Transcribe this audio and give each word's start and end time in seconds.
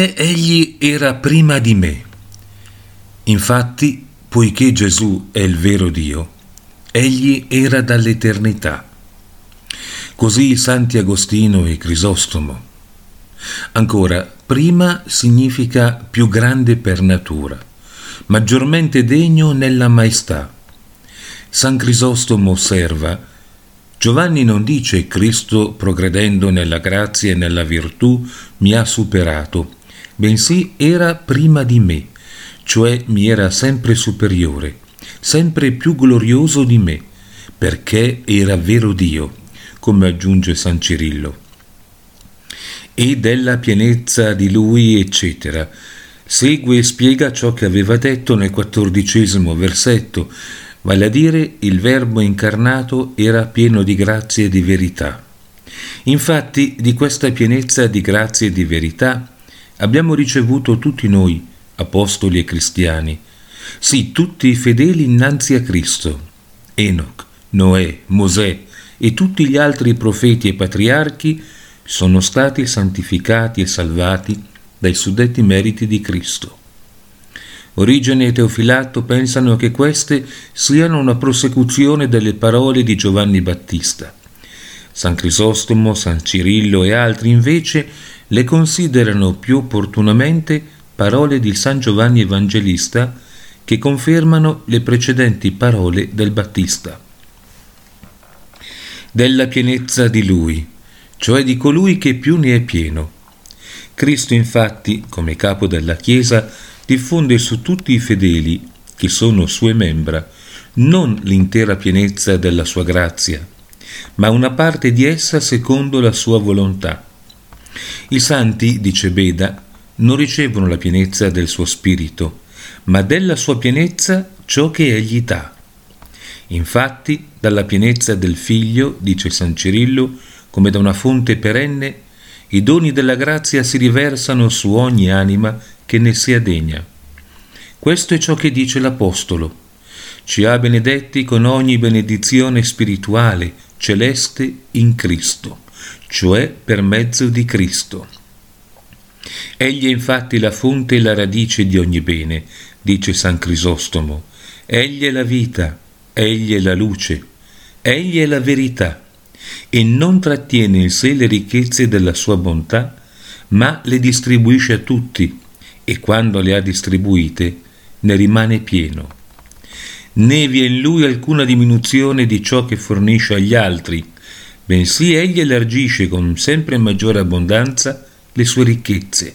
perché 0.00 0.14
egli 0.16 0.76
era 0.78 1.14
prima 1.14 1.58
di 1.58 1.74
me. 1.74 2.02
Infatti, 3.24 4.06
poiché 4.28 4.72
Gesù 4.72 5.28
è 5.30 5.40
il 5.40 5.58
vero 5.58 5.90
Dio, 5.90 6.30
egli 6.90 7.46
era 7.48 7.82
dall'eternità. 7.82 8.88
Così 10.14 10.56
Santi 10.56 10.96
Agostino 10.96 11.66
e 11.66 11.76
Crisostomo. 11.76 12.68
Ancora, 13.72 14.30
prima 14.46 15.02
significa 15.06 15.92
più 16.10 16.28
grande 16.28 16.76
per 16.76 17.02
natura, 17.02 17.58
maggiormente 18.26 19.04
degno 19.04 19.52
nella 19.52 19.88
maestà. 19.88 20.50
San 21.50 21.76
Crisostomo 21.76 22.52
osserva 22.52 23.28
Giovanni 23.98 24.44
non 24.44 24.64
dice 24.64 25.06
Cristo 25.06 25.72
progredendo 25.72 26.48
nella 26.48 26.78
grazia 26.78 27.32
e 27.32 27.34
nella 27.34 27.64
virtù 27.64 28.26
mi 28.58 28.72
ha 28.72 28.86
superato, 28.86 29.74
bensì 30.20 30.74
era 30.76 31.14
prima 31.14 31.62
di 31.62 31.80
me, 31.80 32.08
cioè 32.64 33.04
mi 33.06 33.30
era 33.30 33.48
sempre 33.48 33.94
superiore, 33.94 34.76
sempre 35.18 35.72
più 35.72 35.96
glorioso 35.96 36.62
di 36.62 36.76
me, 36.76 37.00
perché 37.56 38.20
era 38.26 38.54
vero 38.58 38.92
Dio, 38.92 39.34
come 39.78 40.08
aggiunge 40.08 40.54
San 40.54 40.78
Cirillo. 40.78 41.38
E 42.92 43.16
della 43.16 43.56
pienezza 43.56 44.34
di 44.34 44.50
lui, 44.50 45.00
eccetera. 45.00 45.66
Segue 46.26 46.76
e 46.76 46.82
spiega 46.82 47.32
ciò 47.32 47.54
che 47.54 47.64
aveva 47.64 47.96
detto 47.96 48.34
nel 48.34 48.50
quattordicesimo 48.50 49.54
versetto, 49.54 50.30
vale 50.82 51.06
a 51.06 51.08
dire 51.08 51.54
il 51.60 51.80
Verbo 51.80 52.20
incarnato 52.20 53.14
era 53.14 53.46
pieno 53.46 53.82
di 53.82 53.94
grazia 53.94 54.44
e 54.44 54.50
di 54.50 54.60
verità. 54.60 55.24
Infatti 56.04 56.76
di 56.78 56.92
questa 56.92 57.30
pienezza 57.30 57.86
di 57.86 58.02
grazia 58.02 58.48
e 58.48 58.52
di 58.52 58.64
verità 58.64 59.29
abbiamo 59.80 60.14
ricevuto 60.14 60.78
tutti 60.78 61.08
noi, 61.08 61.44
apostoli 61.76 62.38
e 62.38 62.44
cristiani, 62.44 63.18
sì 63.78 64.12
tutti 64.12 64.48
i 64.48 64.54
fedeli 64.54 65.04
innanzi 65.04 65.54
a 65.54 65.62
Cristo, 65.62 66.28
Enoch, 66.74 67.26
Noè, 67.50 68.00
Mosè 68.06 68.58
e 68.98 69.14
tutti 69.14 69.48
gli 69.48 69.56
altri 69.56 69.94
profeti 69.94 70.48
e 70.48 70.54
patriarchi 70.54 71.42
sono 71.82 72.20
stati 72.20 72.66
santificati 72.66 73.62
e 73.62 73.66
salvati 73.66 74.42
dai 74.78 74.94
suddetti 74.94 75.42
meriti 75.42 75.86
di 75.86 76.00
Cristo. 76.00 76.58
Origene 77.74 78.26
e 78.26 78.32
Teofilato 78.32 79.02
pensano 79.04 79.56
che 79.56 79.70
queste 79.70 80.26
siano 80.52 80.98
una 80.98 81.14
prosecuzione 81.16 82.08
delle 82.08 82.34
parole 82.34 82.82
di 82.82 82.96
Giovanni 82.96 83.40
Battista. 83.40 84.14
San 84.92 85.14
Crisostomo, 85.14 85.94
San 85.94 86.22
Cirillo 86.22 86.82
e 86.82 86.92
altri 86.92 87.30
invece 87.30 87.88
le 88.32 88.44
considerano 88.44 89.34
più 89.34 89.58
opportunamente 89.58 90.62
parole 90.94 91.40
di 91.40 91.54
San 91.54 91.80
Giovanni 91.80 92.20
Evangelista 92.20 93.18
che 93.64 93.78
confermano 93.78 94.62
le 94.66 94.80
precedenti 94.80 95.50
parole 95.50 96.10
del 96.12 96.30
Battista. 96.30 97.00
Della 99.12 99.48
pienezza 99.48 100.08
di 100.08 100.24
Lui, 100.24 100.66
cioè 101.16 101.42
di 101.42 101.56
colui 101.56 101.98
che 101.98 102.14
più 102.14 102.36
ne 102.36 102.54
è 102.54 102.60
pieno. 102.60 103.18
Cristo 103.94 104.34
infatti, 104.34 105.04
come 105.08 105.34
capo 105.36 105.66
della 105.66 105.96
Chiesa, 105.96 106.50
diffonde 106.86 107.36
su 107.38 107.62
tutti 107.62 107.92
i 107.92 107.98
fedeli, 107.98 108.66
che 108.96 109.08
sono 109.08 109.46
sue 109.46 109.72
membra, 109.72 110.28
non 110.74 111.18
l'intera 111.22 111.74
pienezza 111.76 112.36
della 112.36 112.64
sua 112.64 112.84
grazia, 112.84 113.44
ma 114.16 114.30
una 114.30 114.52
parte 114.52 114.92
di 114.92 115.04
essa 115.04 115.40
secondo 115.40 116.00
la 116.00 116.12
sua 116.12 116.38
volontà. 116.38 117.09
I 118.08 118.20
santi, 118.20 118.80
dice 118.80 119.10
Beda, 119.10 119.62
non 119.96 120.16
ricevono 120.16 120.66
la 120.66 120.76
pienezza 120.76 121.30
del 121.30 121.48
suo 121.48 121.64
spirito, 121.64 122.40
ma 122.84 123.02
della 123.02 123.36
sua 123.36 123.58
pienezza 123.58 124.28
ciò 124.44 124.70
che 124.70 124.94
egli 124.94 125.22
dà. 125.22 125.54
Infatti, 126.48 127.26
dalla 127.38 127.64
pienezza 127.64 128.14
del 128.14 128.36
Figlio, 128.36 128.96
dice 128.98 129.30
San 129.30 129.54
Cirillo, 129.54 130.18
come 130.50 130.70
da 130.70 130.78
una 130.78 130.92
fonte 130.92 131.36
perenne, 131.36 132.02
i 132.48 132.62
doni 132.62 132.90
della 132.90 133.14
grazia 133.14 133.62
si 133.62 133.78
riversano 133.78 134.48
su 134.48 134.72
ogni 134.72 135.12
anima 135.12 135.56
che 135.86 135.98
ne 135.98 136.12
sia 136.14 136.40
degna. 136.40 136.84
Questo 137.78 138.14
è 138.14 138.18
ciò 138.18 138.34
che 138.34 138.50
dice 138.50 138.80
l'Apostolo. 138.80 139.68
Ci 140.24 140.44
ha 140.44 140.58
benedetti 140.58 141.24
con 141.24 141.44
ogni 141.44 141.78
benedizione 141.78 142.62
spirituale, 142.64 143.54
celeste 143.76 144.52
in 144.72 144.94
Cristo, 144.96 145.59
cioè 146.10 146.48
per 146.48 146.82
mezzo 146.82 147.28
di 147.28 147.44
Cristo. 147.44 148.06
Egli 149.56 149.86
è 149.86 149.90
infatti 149.90 150.38
la 150.38 150.50
fonte 150.50 150.96
e 150.96 151.00
la 151.00 151.14
radice 151.14 151.66
di 151.66 151.78
ogni 151.78 152.00
bene, 152.00 152.44
dice 152.82 153.12
San 153.12 153.38
Crisostomo. 153.38 154.24
Egli 154.66 155.04
è 155.04 155.10
la 155.10 155.22
vita, 155.22 155.78
egli 156.12 156.54
è 156.54 156.58
la 156.58 156.74
luce, 156.74 157.24
egli 157.80 158.18
è 158.18 158.26
la 158.26 158.40
verità, 158.40 159.04
e 159.68 159.84
non 159.84 160.20
trattiene 160.20 160.78
in 160.78 160.90
sé 160.90 161.14
le 161.14 161.26
ricchezze 161.26 161.86
della 161.86 162.14
sua 162.14 162.36
bontà, 162.36 162.96
ma 163.48 163.80
le 163.84 164.00
distribuisce 164.00 164.74
a 164.74 164.78
tutti 164.78 165.38
e 165.84 166.00
quando 166.00 166.40
le 166.40 166.54
ha 166.54 166.60
distribuite 166.60 167.60
ne 168.00 168.16
rimane 168.16 168.58
pieno. 168.60 169.08
Né 170.14 170.48
vi 170.48 170.62
è 170.62 170.66
in 170.66 170.80
lui 170.80 171.04
alcuna 171.04 171.44
diminuzione 171.44 172.26
di 172.26 172.42
ciò 172.42 172.64
che 172.64 172.76
fornisce 172.76 173.34
agli 173.34 173.54
altri, 173.54 174.04
bensì 174.70 175.16
egli 175.16 175.40
elargisce 175.40 176.06
con 176.06 176.36
sempre 176.36 176.78
maggiore 176.78 177.18
abbondanza 177.18 178.06
le 178.32 178.44
sue 178.44 178.62
ricchezze. 178.62 179.34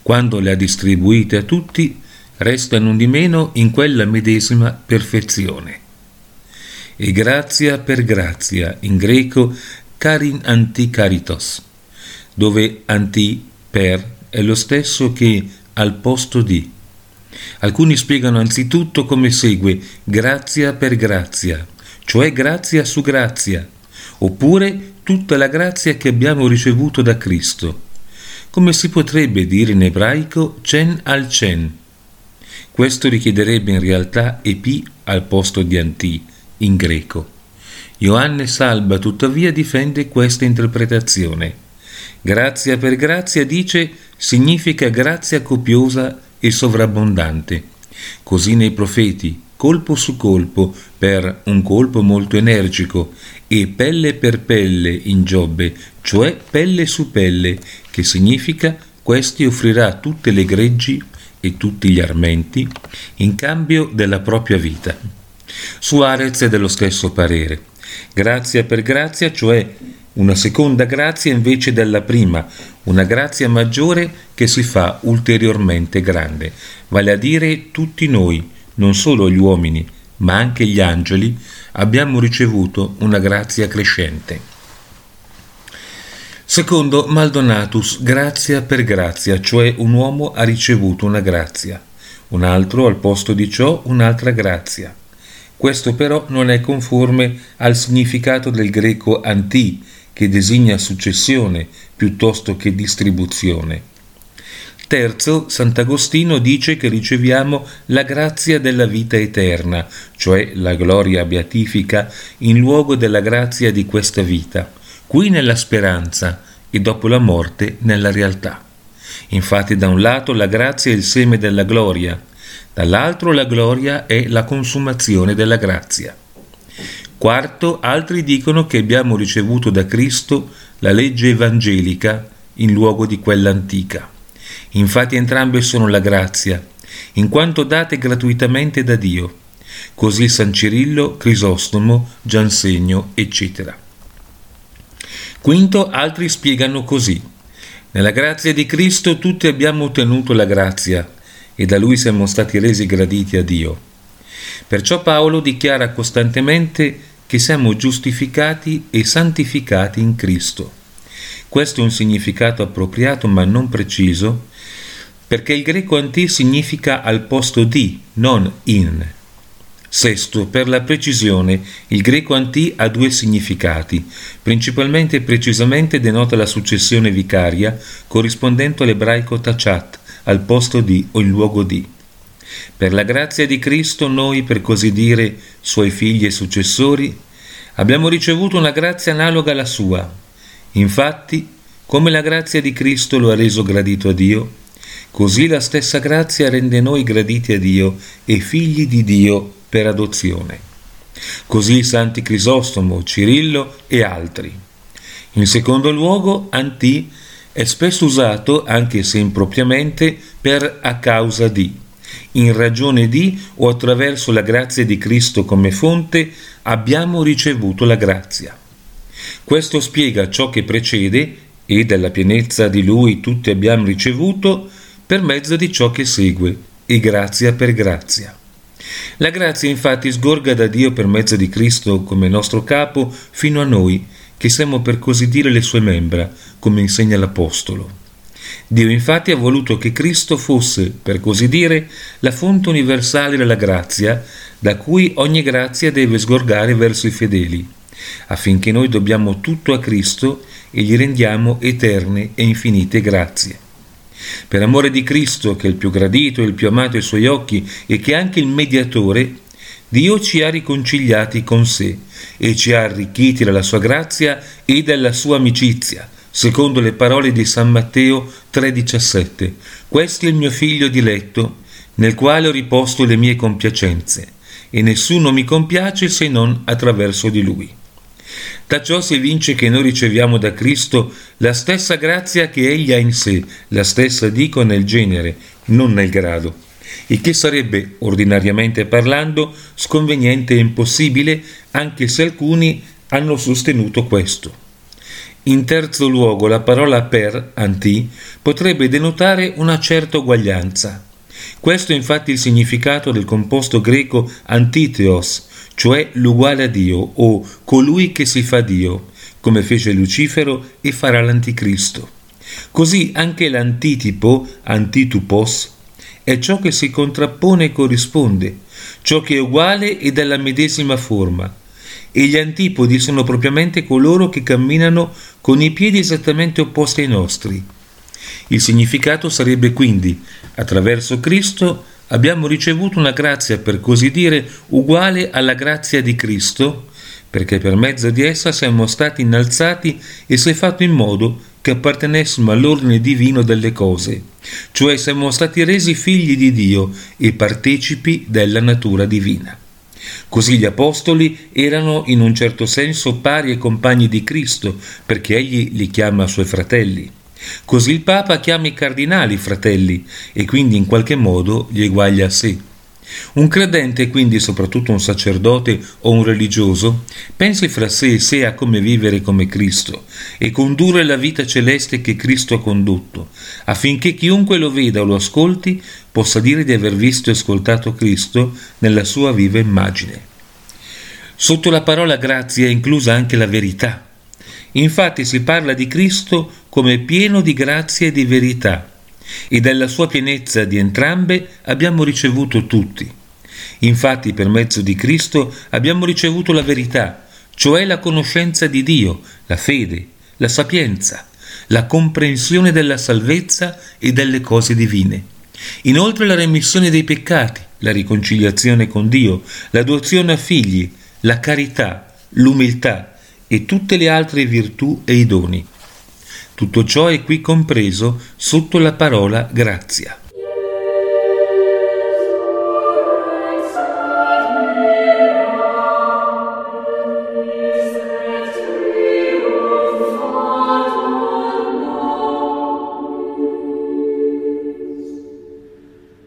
Quando 0.00 0.40
le 0.40 0.52
ha 0.52 0.54
distribuite 0.54 1.36
a 1.36 1.42
tutti, 1.42 2.00
resta 2.38 2.78
non 2.78 2.96
di 2.96 3.06
meno 3.06 3.50
in 3.56 3.70
quella 3.70 4.06
medesima 4.06 4.72
perfezione. 4.72 5.80
E 6.96 7.12
grazia 7.12 7.80
per 7.80 8.02
grazia, 8.02 8.74
in 8.80 8.96
greco 8.96 9.54
carin 9.98 10.40
anti 10.44 10.88
caritos, 10.88 11.62
dove 12.32 12.80
anti 12.86 13.44
per 13.68 14.02
è 14.30 14.40
lo 14.40 14.54
stesso 14.54 15.12
che 15.12 15.46
al 15.74 15.96
posto 15.96 16.40
di. 16.40 16.70
Alcuni 17.58 17.94
spiegano 17.98 18.38
anzitutto 18.38 19.04
come 19.04 19.30
segue 19.30 19.78
grazia 20.02 20.72
per 20.72 20.96
grazia, 20.96 21.66
cioè 22.06 22.32
grazia 22.32 22.86
su 22.86 23.02
grazia, 23.02 23.68
oppure 24.18 24.94
tutta 25.02 25.36
la 25.36 25.48
grazia 25.48 25.96
che 25.96 26.08
abbiamo 26.08 26.46
ricevuto 26.46 27.02
da 27.02 27.16
Cristo. 27.16 27.82
Come 28.50 28.72
si 28.72 28.88
potrebbe 28.88 29.46
dire 29.46 29.72
in 29.72 29.82
ebraico 29.82 30.58
cen 30.62 31.00
al 31.04 31.28
cen. 31.28 31.76
Questo 32.70 33.08
richiederebbe 33.08 33.72
in 33.72 33.80
realtà 33.80 34.40
epi 34.42 34.86
al 35.04 35.22
posto 35.24 35.62
di 35.62 35.78
anti 35.78 36.24
in 36.58 36.76
greco. 36.76 37.34
Ioanne 37.98 38.46
Salba 38.46 38.98
tuttavia 38.98 39.52
difende 39.52 40.08
questa 40.08 40.44
interpretazione. 40.44 41.54
Grazia 42.20 42.76
per 42.76 42.96
grazia 42.96 43.46
dice 43.46 43.90
significa 44.16 44.88
grazia 44.88 45.40
copiosa 45.42 46.20
e 46.38 46.50
sovrabbondante. 46.50 47.62
Così 48.22 48.54
nei 48.54 48.72
profeti, 48.72 49.40
colpo 49.56 49.94
su 49.94 50.16
colpo, 50.16 50.74
per 50.98 51.42
un 51.44 51.62
colpo 51.62 52.02
molto 52.02 52.36
energico, 52.36 53.12
e 53.48 53.66
pelle 53.68 54.14
per 54.14 54.40
pelle 54.40 54.90
in 54.90 55.24
Giobbe, 55.24 55.74
cioè 56.02 56.36
pelle 56.36 56.86
su 56.86 57.10
pelle, 57.10 57.58
che 57.90 58.02
significa 58.02 58.76
questi 59.02 59.44
offrirà 59.44 59.94
tutte 59.94 60.30
le 60.30 60.44
greggi 60.44 61.02
e 61.40 61.56
tutti 61.56 61.90
gli 61.90 62.00
armenti 62.00 62.68
in 63.16 63.34
cambio 63.36 63.90
della 63.92 64.20
propria 64.20 64.56
vita. 64.56 64.96
Suarez 65.78 66.42
è 66.42 66.48
dello 66.48 66.68
stesso 66.68 67.12
parere. 67.12 67.74
Grazia 68.12 68.64
per 68.64 68.82
grazia, 68.82 69.32
cioè 69.32 69.74
una 70.14 70.34
seconda 70.34 70.84
grazia 70.84 71.32
invece 71.32 71.72
della 71.72 72.00
prima, 72.00 72.46
una 72.84 73.04
grazia 73.04 73.48
maggiore 73.48 74.12
che 74.34 74.46
si 74.46 74.62
fa 74.62 74.98
ulteriormente 75.02 76.00
grande, 76.00 76.52
vale 76.88 77.12
a 77.12 77.16
dire 77.16 77.70
tutti 77.70 78.08
noi, 78.08 78.50
non 78.76 78.94
solo 78.94 79.30
gli 79.30 79.38
uomini, 79.38 79.86
ma 80.18 80.36
anche 80.36 80.66
gli 80.66 80.80
angeli, 80.80 81.36
abbiamo 81.78 82.20
ricevuto 82.20 82.94
una 82.98 83.18
grazia 83.18 83.68
crescente. 83.68 84.54
Secondo 86.44 87.06
Maldonatus, 87.06 88.02
grazia 88.02 88.62
per 88.62 88.84
grazia, 88.84 89.40
cioè 89.40 89.74
un 89.78 89.92
uomo 89.92 90.32
ha 90.32 90.44
ricevuto 90.44 91.04
una 91.04 91.20
grazia, 91.20 91.82
un 92.28 92.44
altro 92.44 92.86
al 92.86 92.96
posto 92.96 93.32
di 93.32 93.50
ciò 93.50 93.82
un'altra 93.86 94.30
grazia. 94.30 94.94
Questo 95.56 95.94
però 95.94 96.26
non 96.28 96.50
è 96.50 96.60
conforme 96.60 97.38
al 97.56 97.74
significato 97.74 98.50
del 98.50 98.70
greco 98.70 99.20
anti, 99.20 99.82
che 100.12 100.28
designa 100.28 100.78
successione 100.78 101.66
piuttosto 101.94 102.56
che 102.56 102.74
distribuzione. 102.74 103.94
Terzo, 104.88 105.48
Sant'Agostino 105.48 106.38
dice 106.38 106.76
che 106.76 106.88
riceviamo 106.88 107.66
la 107.86 108.04
grazia 108.04 108.60
della 108.60 108.86
vita 108.86 109.16
eterna, 109.16 109.84
cioè 110.16 110.52
la 110.54 110.76
gloria 110.76 111.24
beatifica, 111.24 112.08
in 112.38 112.58
luogo 112.58 112.94
della 112.94 113.18
grazia 113.18 113.72
di 113.72 113.84
questa 113.84 114.22
vita, 114.22 114.70
qui 115.08 115.28
nella 115.28 115.56
speranza 115.56 116.40
e 116.70 116.78
dopo 116.80 117.08
la 117.08 117.18
morte 117.18 117.78
nella 117.80 118.12
realtà. 118.12 118.62
Infatti 119.30 119.76
da 119.76 119.88
un 119.88 120.00
lato 120.00 120.32
la 120.32 120.46
grazia 120.46 120.92
è 120.92 120.94
il 120.94 121.02
seme 121.02 121.36
della 121.36 121.64
gloria, 121.64 122.22
dall'altro 122.72 123.32
la 123.32 123.44
gloria 123.44 124.06
è 124.06 124.28
la 124.28 124.44
consumazione 124.44 125.34
della 125.34 125.56
grazia. 125.56 126.16
Quarto, 127.18 127.80
altri 127.80 128.22
dicono 128.22 128.66
che 128.66 128.78
abbiamo 128.78 129.16
ricevuto 129.16 129.70
da 129.70 129.84
Cristo 129.84 130.50
la 130.78 130.92
legge 130.92 131.30
evangelica 131.30 132.28
in 132.54 132.72
luogo 132.72 133.04
di 133.04 133.18
quella 133.18 133.50
antica. 133.50 134.14
Infatti 134.76 135.16
entrambe 135.16 135.62
sono 135.62 135.88
la 135.88 136.00
grazia, 136.00 136.64
in 137.14 137.28
quanto 137.28 137.62
date 137.62 137.96
gratuitamente 137.98 138.84
da 138.84 138.96
Dio. 138.96 139.44
Così 139.94 140.28
San 140.28 140.52
Cirillo, 140.52 141.16
Crisostomo, 141.16 142.10
Giansegno, 142.20 143.12
eccetera. 143.14 143.76
Quinto, 145.40 145.88
altri 145.88 146.28
spiegano 146.28 146.84
così. 146.84 147.20
Nella 147.92 148.10
grazia 148.10 148.52
di 148.52 148.66
Cristo 148.66 149.18
tutti 149.18 149.46
abbiamo 149.46 149.84
ottenuto 149.84 150.34
la 150.34 150.44
grazia 150.44 151.08
e 151.54 151.64
da 151.64 151.78
Lui 151.78 151.96
siamo 151.96 152.26
stati 152.26 152.58
resi 152.58 152.84
graditi 152.84 153.38
a 153.38 153.42
Dio. 153.42 153.80
Perciò 154.68 155.02
Paolo 155.02 155.40
dichiara 155.40 155.92
costantemente 155.92 157.00
che 157.26 157.38
siamo 157.38 157.74
giustificati 157.76 158.88
e 158.90 159.04
santificati 159.04 160.00
in 160.00 160.16
Cristo. 160.16 160.70
Questo 161.48 161.80
è 161.80 161.84
un 161.84 161.90
significato 161.90 162.62
appropriato 162.62 163.26
ma 163.26 163.44
non 163.44 163.70
preciso, 163.70 164.48
perché 165.26 165.52
il 165.54 165.62
greco 165.62 165.96
anti 165.96 166.28
significa 166.28 167.02
al 167.02 167.22
posto 167.22 167.64
di, 167.64 168.00
non 168.14 168.50
in. 168.64 169.14
Sesto, 169.88 170.46
per 170.46 170.68
la 170.68 170.82
precisione, 170.82 171.62
il 171.88 172.02
greco 172.02 172.34
anti 172.34 172.72
ha 172.76 172.88
due 172.88 173.10
significati. 173.10 174.04
Principalmente 174.42 175.16
e 175.16 175.20
precisamente 175.22 176.00
denota 176.00 176.36
la 176.36 176.46
successione 176.46 177.10
vicaria 177.10 177.78
corrispondente 178.06 178.82
all'ebraico 178.82 179.40
tachat, 179.40 179.98
al 180.24 180.40
posto 180.40 180.80
di 180.80 181.08
o 181.12 181.20
in 181.20 181.28
luogo 181.28 181.62
di. 181.62 181.86
Per 182.76 182.92
la 182.92 183.04
grazia 183.04 183.46
di 183.46 183.58
Cristo 183.58 184.06
noi, 184.06 184.42
per 184.42 184.60
così 184.60 184.92
dire, 184.92 185.36
suoi 185.60 185.90
figli 185.90 186.26
e 186.26 186.30
successori, 186.30 187.16
abbiamo 187.74 188.08
ricevuto 188.08 188.58
una 188.58 188.72
grazia 188.72 189.12
analoga 189.12 189.52
alla 189.52 189.64
sua. 189.64 190.12
Infatti, 190.72 191.48
come 191.86 192.10
la 192.10 192.20
grazia 192.20 192.60
di 192.60 192.72
Cristo 192.72 193.18
lo 193.18 193.30
ha 193.30 193.34
reso 193.34 193.62
gradito 193.62 194.10
a 194.10 194.12
Dio, 194.12 194.64
così 195.16 195.46
la 195.46 195.60
stessa 195.60 195.98
grazia 195.98 196.50
rende 196.50 196.82
noi 196.82 197.02
graditi 197.02 197.54
a 197.54 197.58
Dio 197.58 197.96
e 198.26 198.38
figli 198.38 198.86
di 198.86 199.02
Dio 199.02 199.50
per 199.66 199.86
adozione. 199.86 200.60
Così 201.46 201.82
santi 201.84 202.20
Crisostomo, 202.20 203.02
Cirillo 203.02 203.76
e 203.86 204.02
altri. 204.02 204.52
In 205.32 205.46
secondo 205.46 205.90
luogo, 205.90 206.48
anti 206.50 207.10
è 207.50 207.64
spesso 207.64 208.04
usato, 208.04 208.66
anche 208.66 209.02
se 209.02 209.16
impropriamente, 209.16 210.14
per 210.38 210.80
a 210.82 210.98
causa 210.98 211.48
di 211.48 211.72
in 212.32 212.52
ragione 212.52 213.08
di 213.08 213.40
o 213.54 213.70
attraverso 213.70 214.32
la 214.32 214.42
grazia 214.42 214.84
di 214.84 214.98
Cristo 214.98 215.46
come 215.46 215.70
fonte, 215.70 216.30
abbiamo 216.64 217.22
ricevuto 217.22 217.86
la 217.86 217.96
grazia. 217.96 218.54
Questo 219.42 219.80
spiega 219.80 220.28
ciò 220.28 220.50
che 220.50 220.62
precede 220.62 221.36
e 221.64 221.86
dalla 221.86 222.10
pienezza 222.10 222.68
di 222.68 222.84
Lui 222.84 223.20
tutti 223.20 223.48
abbiamo 223.48 223.86
ricevuto 223.86 224.68
per 225.06 225.22
mezzo 225.22 225.54
di 225.54 225.70
ciò 225.70 225.92
che 225.92 226.04
segue, 226.04 226.56
e 226.84 226.98
grazia 226.98 227.52
per 227.52 227.72
grazia. 227.72 228.36
La 229.18 229.30
grazia 229.30 229.70
infatti 229.70 230.10
sgorga 230.10 230.52
da 230.54 230.66
Dio 230.66 230.92
per 230.92 231.06
mezzo 231.06 231.36
di 231.36 231.48
Cristo 231.48 232.02
come 232.02 232.28
nostro 232.28 232.64
capo 232.64 233.12
fino 233.30 233.60
a 233.60 233.64
noi, 233.64 234.04
che 234.36 234.48
siamo 234.48 234.82
per 234.82 234.98
così 234.98 235.28
dire 235.28 235.50
le 235.50 235.62
sue 235.62 235.80
membra, 235.80 236.30
come 236.58 236.80
insegna 236.80 237.16
l'Apostolo. 237.16 238.04
Dio 238.66 238.90
infatti 238.90 239.30
ha 239.30 239.36
voluto 239.36 239.78
che 239.78 239.92
Cristo 239.92 240.36
fosse, 240.36 240.90
per 240.90 241.20
così 241.20 241.48
dire, 241.48 241.88
la 242.20 242.32
fonte 242.32 242.68
universale 242.68 243.36
della 243.36 243.54
grazia, 243.54 244.24
da 244.58 244.76
cui 244.76 245.12
ogni 245.16 245.42
grazia 245.42 245.92
deve 245.92 246.18
sgorgare 246.18 246.74
verso 246.74 247.06
i 247.06 247.12
fedeli, 247.12 247.66
affinché 248.26 248.72
noi 248.72 248.88
dobbiamo 248.88 249.40
tutto 249.40 249.72
a 249.72 249.78
Cristo 249.78 250.44
e 250.70 250.82
gli 250.82 250.96
rendiamo 250.96 251.58
eterne 251.60 252.30
e 252.34 252.42
infinite 252.42 253.00
grazie. 253.00 253.65
Per 254.48 254.62
amore 254.62 254.90
di 254.90 255.02
Cristo, 255.02 255.56
che 255.56 255.66
è 255.66 255.70
il 255.70 255.76
più 255.76 255.90
gradito 255.90 256.40
e 256.40 256.44
il 256.44 256.54
più 256.54 256.68
amato 256.68 256.96
ai 256.96 257.02
suoi 257.02 257.26
occhi 257.26 257.68
e 257.86 257.98
che 257.98 258.12
è 258.12 258.16
anche 258.16 258.40
il 258.40 258.46
mediatore, 258.46 259.44
Dio 259.88 260.18
ci 260.20 260.42
ha 260.42 260.50
riconciliati 260.50 261.44
con 261.44 261.64
sé 261.64 261.96
e 262.36 262.56
ci 262.56 262.72
ha 262.72 262.82
arricchiti 262.82 263.44
dalla 263.44 263.62
sua 263.62 263.78
grazia 263.78 264.42
e 264.64 264.82
dalla 264.82 265.12
sua 265.12 265.36
amicizia, 265.36 266.10
secondo 266.30 266.80
le 266.80 266.92
parole 266.92 267.30
di 267.30 267.44
San 267.44 267.70
Matteo 267.70 268.32
3:17. 268.50 269.54
Questo 269.88 270.26
è 270.26 270.28
il 270.28 270.34
mio 270.34 270.50
figlio 270.50 270.88
diletto, 270.88 271.58
nel 271.94 272.14
quale 272.14 272.48
ho 272.48 272.50
riposto 272.50 273.04
le 273.04 273.16
mie 273.16 273.36
compiacenze, 273.36 274.32
e 274.70 274.82
nessuno 274.82 275.32
mi 275.32 275.44
compiace 275.44 276.08
se 276.08 276.28
non 276.28 276.62
attraverso 276.64 277.28
di 277.28 277.42
lui. 277.42 277.72
Da 278.66 278.82
ciò 278.82 279.00
si 279.00 279.14
evince 279.14 279.54
che 279.54 279.68
noi 279.68 279.82
riceviamo 279.82 280.38
da 280.38 280.52
Cristo 280.52 281.12
la 281.38 281.52
stessa 281.52 281.96
grazia 281.96 282.48
che 282.48 282.68
Egli 282.68 282.92
ha 282.92 282.98
in 282.98 283.12
sé, 283.12 283.44
la 283.68 283.84
stessa 283.84 284.28
dico 284.28 284.62
nel 284.62 284.84
genere, 284.84 285.36
non 285.66 285.92
nel 285.92 286.10
grado, 286.10 286.54
il 287.08 287.20
che 287.20 287.32
sarebbe, 287.32 287.96
ordinariamente 288.00 288.86
parlando, 288.86 289.54
sconveniente 289.74 290.54
e 290.54 290.58
impossibile, 290.58 291.42
anche 291.72 292.08
se 292.08 292.22
alcuni 292.22 292.82
hanno 293.08 293.36
sostenuto 293.36 294.04
questo. 294.04 294.64
In 295.44 295.64
terzo 295.64 296.08
luogo, 296.08 296.48
la 296.48 296.60
parola 296.60 297.02
per, 297.02 297.52
anti, 297.54 298.10
potrebbe 298.42 298.88
denotare 298.88 299.52
una 299.56 299.78
certa 299.78 300.18
uguaglianza. 300.18 301.04
Questo 301.60 301.92
è 301.92 301.94
infatti 301.94 302.32
il 302.32 302.38
significato 302.38 303.12
del 303.12 303.24
composto 303.24 303.80
greco 303.80 304.28
antiteos, 304.46 305.45
cioè 305.76 306.08
l'uguale 306.14 306.64
a 306.64 306.66
Dio 306.66 307.12
o 307.14 307.46
colui 307.62 308.10
che 308.10 308.24
si 308.24 308.42
fa 308.42 308.62
Dio, 308.62 309.10
come 309.40 309.62
fece 309.62 309.92
Lucifero 309.92 310.72
e 310.80 310.90
farà 310.90 311.20
l'anticristo. 311.20 312.08
Così 312.70 313.12
anche 313.14 313.48
l'antitipo, 313.48 314.48
antitupos, 314.64 315.74
è 316.24 316.38
ciò 316.38 316.58
che 316.58 316.72
si 316.72 316.90
contrappone 316.90 317.66
e 317.66 317.72
corrisponde, 317.72 318.58
ciò 319.02 319.20
che 319.20 319.36
è 319.36 319.38
uguale 319.38 319.98
e 319.98 320.12
della 320.12 320.38
medesima 320.38 320.96
forma, 320.96 321.54
e 322.10 322.26
gli 322.26 322.38
antipodi 322.38 322.98
sono 322.98 323.22
propriamente 323.22 323.84
coloro 323.84 324.30
che 324.30 324.42
camminano 324.42 325.12
con 325.42 325.60
i 325.60 325.70
piedi 325.72 325.98
esattamente 325.98 326.62
opposti 326.62 327.02
ai 327.02 327.08
nostri. 327.08 327.62
Il 328.48 328.60
significato 328.60 329.28
sarebbe 329.28 329.72
quindi, 329.72 330.20
attraverso 330.54 331.20
Cristo 331.20 331.84
abbiamo 332.08 332.46
ricevuto 332.46 332.98
una 332.98 333.12
grazia 333.12 333.58
per 333.58 333.80
così 333.80 334.10
dire 334.10 334.46
uguale 334.68 335.30
alla 335.30 335.54
grazia 335.54 336.02
di 336.02 336.14
Cristo, 336.14 336.88
perché 337.28 337.58
per 337.58 337.76
mezzo 337.76 338.10
di 338.10 338.22
essa 338.22 338.52
siamo 338.52 338.86
stati 338.86 339.22
innalzati 339.22 340.00
e 340.26 340.36
si 340.36 340.50
è 340.50 340.54
fatto 340.54 340.82
in 340.82 340.92
modo 340.92 341.40
che 341.60 341.72
appartenessimo 341.72 342.52
all'ordine 342.52 343.00
divino 343.00 343.42
delle 343.42 343.72
cose, 343.72 344.22
cioè 344.70 344.96
siamo 344.96 345.30
stati 345.30 345.64
resi 345.64 345.94
figli 345.94 346.36
di 346.36 346.52
Dio 346.52 346.92
e 347.16 347.32
partecipi 347.32 348.24
della 348.28 348.60
natura 348.60 349.04
divina. 349.04 349.58
Così 350.28 350.58
gli 350.58 350.64
apostoli 350.64 351.48
erano 351.52 352.04
in 352.06 352.20
un 352.20 352.34
certo 352.34 352.66
senso 352.66 353.16
pari 353.16 353.50
e 353.50 353.58
compagni 353.58 354.08
di 354.08 354.22
Cristo, 354.22 354.78
perché 355.04 355.36
egli 355.36 355.70
li 355.72 355.88
chiama 355.88 356.28
suoi 356.28 356.44
fratelli. 356.44 357.10
Così 357.64 357.92
il 357.92 358.00
Papa 358.00 358.40
chiama 358.40 358.66
i 358.66 358.74
cardinali 358.74 359.36
fratelli 359.36 360.04
e 360.32 360.44
quindi 360.44 360.76
in 360.76 360.86
qualche 360.86 361.14
modo 361.14 361.68
li 361.72 361.84
eguaglia 361.84 362.26
a 362.26 362.30
sé. 362.30 362.58
Un 363.34 363.46
credente, 363.46 364.08
quindi 364.08 364.40
soprattutto 364.40 364.90
un 364.90 365.00
sacerdote 365.00 365.80
o 366.00 366.10
un 366.10 366.24
religioso, 366.24 367.04
pensi 367.36 367.68
fra 367.68 367.88
sé 367.88 368.14
e 368.14 368.18
sé 368.18 368.44
a 368.44 368.54
come 368.54 368.80
vivere 368.80 369.20
come 369.20 369.46
Cristo 369.46 370.06
e 370.38 370.50
condurre 370.50 371.04
la 371.04 371.16
vita 371.16 371.46
celeste 371.46 372.00
che 372.00 372.16
Cristo 372.16 372.54
ha 372.54 372.60
condotto, 372.60 373.28
affinché 373.66 374.14
chiunque 374.14 374.58
lo 374.58 374.70
veda 374.70 375.02
o 375.02 375.04
lo 375.04 375.14
ascolti 375.14 375.80
possa 376.10 376.40
dire 376.40 376.64
di 376.64 376.72
aver 376.72 376.96
visto 376.96 377.30
e 377.30 377.34
ascoltato 377.34 377.94
Cristo 377.94 378.56
nella 378.78 379.04
sua 379.04 379.32
viva 379.32 379.58
immagine. 379.58 380.34
Sotto 381.36 381.70
la 381.70 381.82
parola 381.82 382.16
grazia 382.16 382.66
è 382.66 382.70
inclusa 382.70 383.14
anche 383.14 383.36
la 383.36 383.46
verità. 383.46 384.05
Infatti 384.76 385.24
si 385.24 385.42
parla 385.42 385.72
di 385.72 385.86
Cristo 385.86 386.50
come 386.68 386.98
pieno 386.98 387.40
di 387.40 387.54
grazia 387.54 388.08
e 388.08 388.12
di 388.12 388.24
verità 388.24 388.92
e 389.48 389.60
dalla 389.60 389.88
sua 389.88 390.06
pienezza 390.06 390.64
di 390.64 390.76
entrambe 390.76 391.48
abbiamo 391.62 392.04
ricevuto 392.04 392.66
tutti. 392.66 393.10
Infatti 393.80 394.34
per 394.34 394.48
mezzo 394.48 394.82
di 394.82 394.94
Cristo 394.94 395.54
abbiamo 395.70 396.04
ricevuto 396.04 396.52
la 396.52 396.62
verità, 396.62 397.26
cioè 397.54 397.84
la 397.86 397.98
conoscenza 397.98 398.66
di 398.66 398.82
Dio, 398.82 399.22
la 399.46 399.56
fede, 399.56 400.08
la 400.36 400.48
sapienza, 400.48 401.26
la 401.68 401.86
comprensione 401.86 402.70
della 402.70 402.98
salvezza 402.98 403.78
e 403.98 404.12
delle 404.12 404.40
cose 404.40 404.74
divine. 404.74 405.24
Inoltre 405.82 406.26
la 406.26 406.34
remissione 406.34 406.90
dei 406.90 407.04
peccati, 407.04 407.62
la 407.78 407.92
riconciliazione 407.92 408.88
con 408.88 409.08
Dio, 409.08 409.42
l'adozione 409.70 410.34
a 410.34 410.36
figli, 410.36 410.90
la 411.20 411.40
carità, 411.40 412.14
l'umiltà 412.30 413.15
e 413.46 413.64
tutte 413.64 413.96
le 413.96 414.08
altre 414.08 414.44
virtù 414.44 415.02
e 415.04 415.14
i 415.14 415.26
doni. 415.26 415.66
Tutto 416.54 416.84
ciò 416.84 417.06
è 417.06 417.22
qui 417.22 417.40
compreso 417.40 418.20
sotto 418.36 418.78
la 418.78 418.94
parola 418.94 419.48
grazia. 419.52 420.18